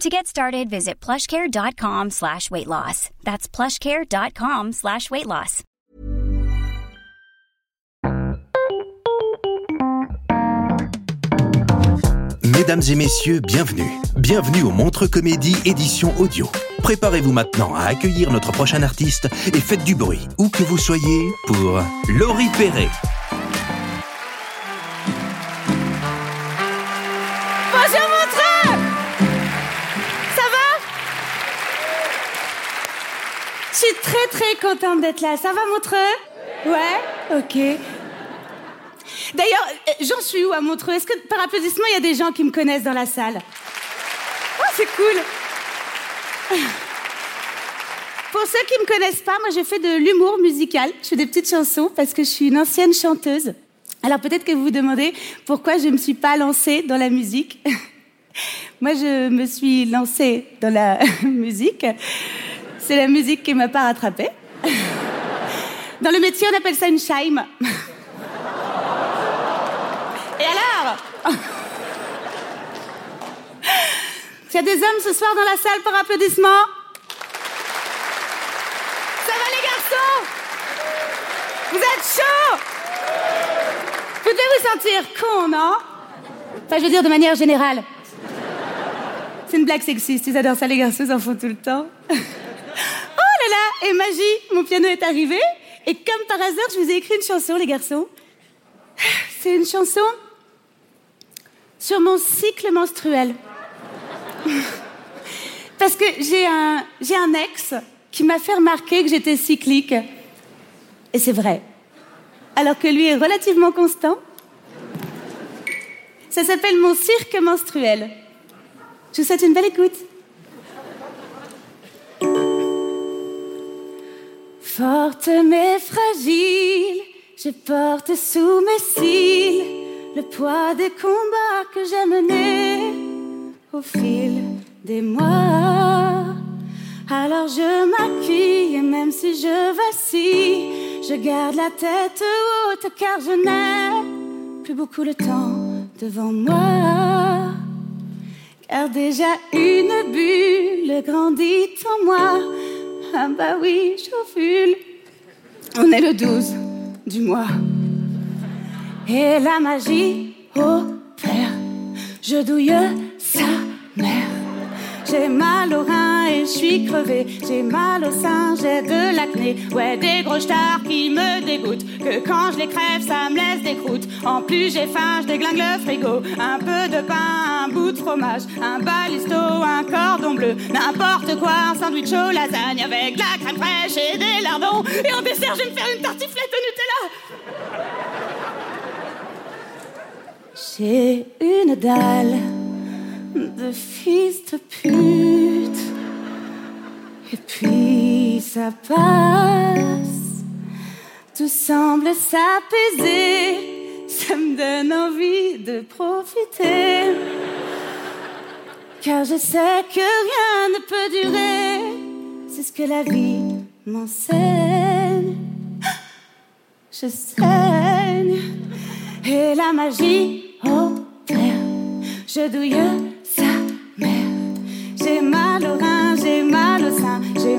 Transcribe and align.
To 0.00 0.10
get 0.10 0.26
started, 0.26 0.68
visit 0.68 1.00
plushcare.com 1.00 2.10
slash 2.10 2.50
weight 2.50 2.66
loss. 2.66 3.08
That's 3.24 3.48
plushcare.com 3.48 4.72
slash 4.72 5.10
weight 5.10 5.26
loss. 5.26 5.62
Mesdames 12.44 12.82
et 12.90 12.94
messieurs, 12.94 13.40
bienvenue. 13.40 13.90
Bienvenue 14.18 14.62
au 14.64 14.70
Montre 14.70 15.06
Comédie 15.06 15.56
édition 15.64 16.12
audio. 16.20 16.46
Préparez-vous 16.82 17.32
maintenant 17.32 17.74
à 17.74 17.84
accueillir 17.84 18.30
notre 18.32 18.52
prochain 18.52 18.82
artiste 18.82 19.28
et 19.46 19.60
faites 19.60 19.84
du 19.84 19.94
bruit, 19.94 20.28
où 20.36 20.50
que 20.50 20.62
vous 20.62 20.78
soyez, 20.78 21.30
pour 21.46 21.80
Laurie 22.08 22.50
Perret. 22.58 22.90
Très 34.06 34.26
très 34.30 34.54
contente 34.60 35.00
d'être 35.00 35.20
là. 35.20 35.36
Ça 35.36 35.52
va 35.52 35.60
Montreux? 35.66 35.96
Ouais? 36.66 37.36
Ok. 37.38 37.56
D'ailleurs, 39.34 39.66
euh, 39.88 39.92
j'en 40.00 40.20
suis 40.20 40.44
où 40.44 40.52
à 40.52 40.60
Montreux? 40.60 40.94
Est-ce 40.94 41.06
que 41.06 41.18
par 41.28 41.40
applaudissement, 41.42 41.84
il 41.90 41.94
y 41.94 41.96
a 41.96 42.00
des 42.00 42.14
gens 42.14 42.30
qui 42.32 42.44
me 42.44 42.50
connaissent 42.50 42.84
dans 42.84 42.92
la 42.92 43.06
salle? 43.06 43.40
Oh, 44.60 44.64
c'est 44.74 44.88
cool 44.96 45.22
Pour 48.32 48.42
ceux 48.42 48.64
qui 48.68 48.78
me 48.80 48.86
connaissent 48.86 49.22
pas, 49.22 49.38
moi 49.40 49.48
j'ai 49.52 49.64
fait 49.64 49.78
de 49.78 49.96
l'humour 49.98 50.38
musical. 50.38 50.90
Je 51.02 51.08
fais 51.08 51.16
des 51.16 51.26
petites 51.26 51.48
chansons 51.48 51.90
parce 51.94 52.12
que 52.12 52.22
je 52.22 52.28
suis 52.28 52.48
une 52.48 52.58
ancienne 52.58 52.92
chanteuse. 52.92 53.54
Alors 54.02 54.20
peut-être 54.20 54.44
que 54.44 54.52
vous 54.52 54.64
vous 54.64 54.70
demandez 54.70 55.14
pourquoi 55.46 55.78
je 55.78 55.86
ne 55.86 55.92
me 55.92 55.96
suis 55.96 56.14
pas 56.14 56.36
lancée 56.36 56.82
dans 56.82 56.98
la 56.98 57.08
musique. 57.08 57.58
Moi, 58.80 58.92
je 58.92 59.28
me 59.30 59.46
suis 59.46 59.86
lancée 59.86 60.44
dans 60.60 60.72
la 60.72 60.98
musique. 61.22 61.86
C'est 62.86 62.96
la 62.96 63.08
musique 63.08 63.42
qui 63.42 63.52
m'a 63.52 63.66
pas 63.66 63.82
rattrapée. 63.82 64.28
Dans 66.00 66.10
le 66.10 66.20
métier, 66.20 66.46
on 66.52 66.56
appelle 66.56 66.76
ça 66.76 66.86
une 66.86 67.00
chime. 67.00 67.44
Et 70.38 70.44
alors 70.44 70.96
S'il 74.48 74.54
y 74.54 74.58
a 74.58 74.62
des 74.62 74.76
hommes 74.76 75.00
ce 75.02 75.12
soir 75.12 75.34
dans 75.34 75.42
la 75.42 75.56
salle 75.56 75.80
par 75.82 75.94
applaudissement 75.98 76.60
Ça 79.26 79.32
va 79.32 79.46
les 79.50 79.62
garçons 79.66 80.20
Vous 81.72 81.78
êtes 81.78 82.04
chauds 82.16 82.56
Vous 84.22 84.30
devez 84.30 84.48
vous 84.58 84.64
sentir 84.68 85.02
con, 85.20 85.48
non 85.48 85.74
Enfin, 86.66 86.78
je 86.78 86.82
veux 86.84 86.90
dire 86.90 87.02
de 87.02 87.08
manière 87.08 87.34
générale. 87.34 87.82
C'est 89.48 89.56
une 89.56 89.64
blague 89.64 89.82
sexiste, 89.82 90.26
ils 90.28 90.36
adorent 90.36 90.56
ça, 90.56 90.68
les 90.68 90.76
garçons, 90.76 91.04
ils 91.04 91.12
en 91.12 91.18
font 91.18 91.34
tout 91.34 91.48
le 91.48 91.56
temps. 91.56 91.86
Là, 93.48 93.88
et 93.88 93.92
magie, 93.92 94.22
mon 94.52 94.64
piano 94.64 94.88
est 94.88 95.02
arrivé, 95.02 95.38
et 95.86 95.94
comme 95.94 96.26
par 96.26 96.40
hasard, 96.40 96.64
je 96.74 96.80
vous 96.80 96.90
ai 96.90 96.96
écrit 96.96 97.14
une 97.14 97.22
chanson, 97.22 97.56
les 97.56 97.66
garçons. 97.66 98.08
C'est 99.40 99.54
une 99.54 99.66
chanson 99.66 100.00
sur 101.78 102.00
mon 102.00 102.18
cycle 102.18 102.72
menstruel. 102.72 103.34
Parce 105.78 105.94
que 105.94 106.04
j'ai 106.18 106.46
un, 106.46 106.84
j'ai 107.00 107.14
un 107.16 107.32
ex 107.34 107.74
qui 108.10 108.24
m'a 108.24 108.38
fait 108.38 108.54
remarquer 108.54 109.04
que 109.04 109.10
j'étais 109.10 109.36
cyclique. 109.36 109.94
Et 111.12 111.18
c'est 111.18 111.32
vrai. 111.32 111.62
Alors 112.56 112.78
que 112.78 112.88
lui 112.88 113.06
est 113.06 113.16
relativement 113.16 113.72
constant. 113.72 114.18
Ça 116.30 116.44
s'appelle 116.44 116.78
mon 116.78 116.94
cirque 116.94 117.38
menstruel. 117.40 118.10
Je 119.12 119.20
vous 119.20 119.26
souhaite 119.26 119.42
une 119.42 119.52
belle 119.54 119.66
écoute. 119.66 119.94
Forte 124.76 125.30
mais 125.42 125.78
fragile, 125.78 127.00
je 127.42 127.48
porte 127.48 128.14
sous 128.14 128.60
mes 128.60 128.78
cils 128.78 129.64
le 130.14 130.20
poids 130.20 130.74
des 130.74 130.90
combats 130.90 131.64
que 131.72 131.80
j'ai 131.82 132.04
menés 132.04 132.92
au 133.72 133.80
fil 133.80 134.42
des 134.84 135.00
mois. 135.00 136.26
Alors 137.10 137.48
je 137.48 137.88
maquille, 137.88 138.76
et 138.76 138.82
même 138.82 139.12
si 139.12 139.34
je 139.34 139.74
vacille, 139.74 141.02
je 141.08 141.14
garde 141.14 141.54
la 141.54 141.70
tête 141.70 142.22
haute 142.22 142.92
car 142.98 143.18
je 143.18 143.32
n'ai 143.32 144.62
plus 144.62 144.74
beaucoup 144.74 145.04
de 145.04 145.12
temps 145.12 145.86
devant 145.98 146.32
moi. 146.32 147.46
Car 148.68 148.90
déjà 148.90 149.32
une 149.54 150.12
bulle 150.12 151.02
grandit 151.02 151.70
en 151.86 152.04
moi. 152.04 152.40
Ah 153.18 153.28
bah 153.28 153.56
oui, 153.58 153.94
j'ovule. 153.96 154.76
On 155.78 155.90
est 155.90 156.02
le 156.02 156.12
12 156.12 156.54
du 157.06 157.20
mois. 157.20 157.46
Et 159.08 159.38
la 159.38 159.58
magie 159.58 160.34
opère. 160.54 161.52
Je 162.20 162.42
douille 162.42 162.74
sa 163.16 163.46
mère. 163.96 164.28
J'ai 165.10 165.28
mal 165.28 165.72
au 165.72 165.84
rein 165.84 166.05
et 166.28 166.40
je 166.40 166.50
suis 166.50 166.84
crevée. 166.84 167.26
J'ai 167.46 167.62
mal 167.62 168.04
au 168.04 168.10
sein, 168.10 168.54
j'ai 168.56 168.82
de 168.82 169.16
l'acné. 169.16 169.56
Ouais, 169.72 169.96
des 169.96 170.22
gros 170.24 170.40
stars 170.40 170.80
qui 170.86 171.10
me 171.10 171.44
dégoûtent. 171.44 171.84
Que 171.98 172.20
quand 172.26 172.52
je 172.52 172.58
les 172.58 172.68
crève, 172.68 173.02
ça 173.06 173.30
me 173.30 173.36
laisse 173.36 173.62
des 173.62 173.76
croûtes. 173.76 174.08
En 174.24 174.42
plus, 174.42 174.72
j'ai 174.72 174.86
faim, 174.86 175.22
je 175.22 175.26
déglingue 175.26 175.58
le 175.58 175.80
frigo. 175.84 176.22
Un 176.38 176.58
peu 176.58 176.88
de 176.94 177.02
pain, 177.02 177.64
un 177.64 177.68
bout 177.68 177.92
de 177.92 177.98
fromage, 177.98 178.42
un 178.60 178.78
balisto, 178.80 179.34
un 179.34 179.84
cordon 179.84 180.34
bleu. 180.34 180.56
N'importe 180.72 181.38
quoi, 181.38 181.52
un 181.72 181.74
sandwich 181.74 182.12
au 182.12 182.30
lasagne 182.30 182.82
avec 182.84 183.14
de 183.14 183.20
la 183.20 183.38
crème 183.42 183.56
fraîche 183.56 183.96
et 183.96 184.18
des 184.18 184.42
lardons. 184.42 184.82
Et 185.04 185.12
en 185.12 185.22
dessert, 185.22 185.54
je 185.56 185.62
vais 185.64 185.70
me 185.70 185.76
faire 185.76 185.86
une 185.96 186.02
tartiflette 186.02 186.52
au 186.52 186.60
Nutella. 186.66 187.00
J'ai 190.78 191.26
une 191.40 191.74
dalle 191.74 192.36
de 193.34 193.72
fils 193.72 194.44
de 194.52 194.58
pute. 194.58 196.05
Et 197.32 197.36
puis 197.36 198.40
ça 198.40 198.70
passe, 198.86 200.44
tout 201.36 201.48
semble 201.48 202.14
s'apaiser. 202.14 203.76
Ça 204.08 204.36
me 204.36 204.56
donne 204.56 204.92
envie 204.92 205.58
de 205.58 205.80
profiter. 205.80 207.14
Car 209.02 209.24
je 209.24 209.36
sais 209.36 209.84
que 209.92 210.00
rien 210.00 210.68
ne 210.68 210.80
peut 210.90 211.10
durer. 211.22 212.46
C'est 212.48 212.62
ce 212.62 212.72
que 212.72 212.84
la 212.84 213.02
vie 213.02 213.56
m'enseigne. 213.84 215.36
Je 216.90 217.08
saigne. 217.08 218.36
Et 219.24 219.54
la 219.54 219.72
magie 219.72 220.54
opère. 220.62 221.36
Je 222.26 222.48
douille 222.48 222.76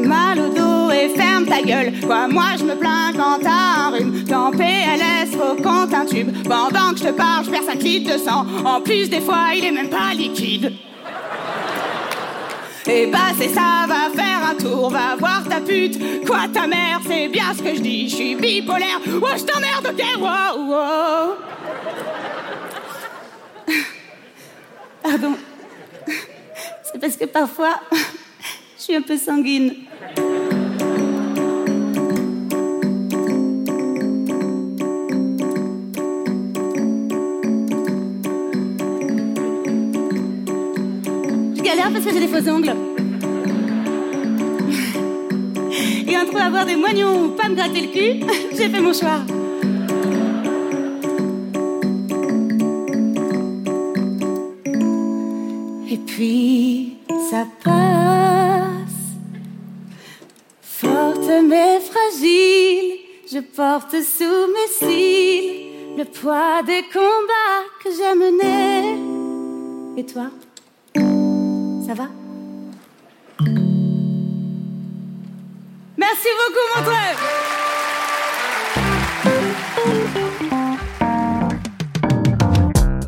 mal 0.05 0.39
au 0.39 0.49
dos 0.49 0.91
et 0.91 1.09
ferme 1.09 1.45
ta 1.45 1.61
gueule. 1.61 1.93
Quoi, 2.05 2.27
moi 2.27 2.55
je 2.57 2.63
me 2.63 2.75
plains 2.75 3.11
quand 3.15 3.39
t'as 3.41 3.85
un 3.85 3.89
rhume. 3.89 4.23
Qu'en 4.27 4.51
PLS, 4.51 5.31
faut 5.31 5.61
qu'on 5.61 5.87
un 5.93 6.05
tube. 6.05 6.31
Pendant 6.43 6.91
que 6.93 6.99
je 6.99 7.03
te 7.05 7.11
parle, 7.11 7.45
je 7.45 7.51
perds 7.51 7.63
5 7.63 7.81
litres 7.81 8.13
de 8.13 8.17
sang. 8.17 8.45
En 8.65 8.81
plus, 8.81 9.09
des 9.09 9.21
fois, 9.21 9.49
il 9.55 9.65
est 9.65 9.71
même 9.71 9.89
pas 9.89 10.13
liquide. 10.13 10.73
Et 12.89 13.07
bah 13.07 13.33
c'est 13.37 13.49
ça, 13.49 13.85
va 13.85 14.09
faire 14.15 14.49
un 14.49 14.55
tour, 14.55 14.89
va 14.89 15.17
voir 15.19 15.43
ta 15.49 15.59
pute. 15.59 16.25
Quoi 16.25 16.47
ta 16.53 16.67
mère, 16.67 17.01
c'est 17.05 17.27
bien 17.27 17.53
ce 17.55 17.61
que 17.61 17.75
je 17.75 17.81
dis, 17.81 18.09
je 18.09 18.15
suis 18.15 18.35
bipolaire. 18.35 19.01
Oh, 19.21 19.27
je 19.35 19.43
t'emmerde, 19.43 19.87
ok, 19.89 20.03
wow, 20.21 20.69
wow. 20.69 21.35
Pardon. 25.03 25.33
C'est 26.83 26.99
parce 27.01 27.17
que 27.17 27.25
parfois, 27.25 27.81
suis 28.87 28.95
un 28.95 29.01
peu 29.01 29.17
sanguine. 29.17 29.73
Je 41.53 41.61
galère 41.61 41.91
parce 41.91 42.05
que 42.05 42.13
j'ai 42.13 42.21
des 42.21 42.27
faux 42.29 42.49
ongles. 42.49 42.73
Et 46.07 46.17
entre 46.17 46.41
avoir 46.41 46.65
des 46.65 46.77
moignons 46.77 47.25
ou 47.25 47.29
pas 47.31 47.49
me 47.49 47.55
gratter 47.55 47.81
le 47.81 47.87
cul, 47.91 48.25
j'ai 48.57 48.69
fait 48.69 48.79
mon 48.79 48.93
choix. 48.93 49.19
Et 55.91 55.97
puis 55.97 56.93
ça 57.29 57.45
passe, 57.65 57.96
forte 61.37 61.45
mais 61.45 61.79
fragile, 61.79 62.99
je 63.31 63.39
porte 63.39 63.91
sous 63.91 64.47
mes 64.53 64.69
cils 64.79 65.97
le 65.97 66.03
poids 66.05 66.61
des 66.63 66.83
combats 66.93 67.65
que 67.83 67.89
j'ai 67.91 68.15
menés. 68.15 68.97
Et 69.97 70.05
toi, 70.05 70.29
ça 71.85 71.93
va? 71.93 72.07
Merci 75.97 76.29
beaucoup, 76.37 76.65
Montreux 76.75 77.15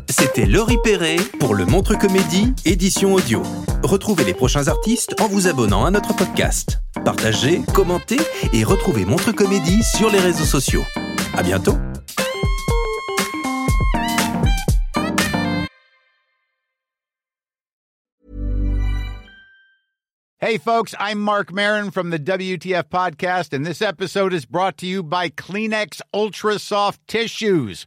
C'était 0.08 0.46
Laurie 0.46 0.78
Perret 0.82 1.16
pour 1.38 1.54
le 1.54 1.64
Montre 1.64 1.96
Comédie, 1.96 2.52
édition 2.64 3.14
audio. 3.14 3.42
Retrouvez 3.82 4.24
les 4.24 4.34
prochains 4.34 4.68
artistes 4.68 5.14
en 5.20 5.28
vous 5.28 5.48
abonnant 5.48 5.84
à 5.84 5.90
notre 5.90 6.14
podcast. 6.14 6.80
Partagez, 7.10 7.62
commentez 7.74 8.20
et 8.52 8.62
retrouvez 8.62 9.04
Montre 9.04 9.32
Comédie 9.32 9.82
sur 9.82 10.12
les 10.12 10.20
réseaux 10.20 10.44
sociaux. 10.44 10.84
À 11.36 11.42
bientôt! 11.42 11.76
Hey, 20.38 20.56
folks, 20.56 20.94
I'm 21.00 21.18
Mark 21.18 21.52
Marin 21.52 21.90
from 21.90 22.10
the 22.10 22.18
WTF 22.20 22.84
Podcast, 22.84 23.52
and 23.52 23.66
this 23.66 23.82
episode 23.82 24.32
is 24.32 24.46
brought 24.46 24.76
to 24.78 24.86
you 24.86 25.02
by 25.02 25.30
Kleenex 25.30 26.00
Ultra 26.14 26.60
Soft 26.60 27.00
Tissues, 27.08 27.86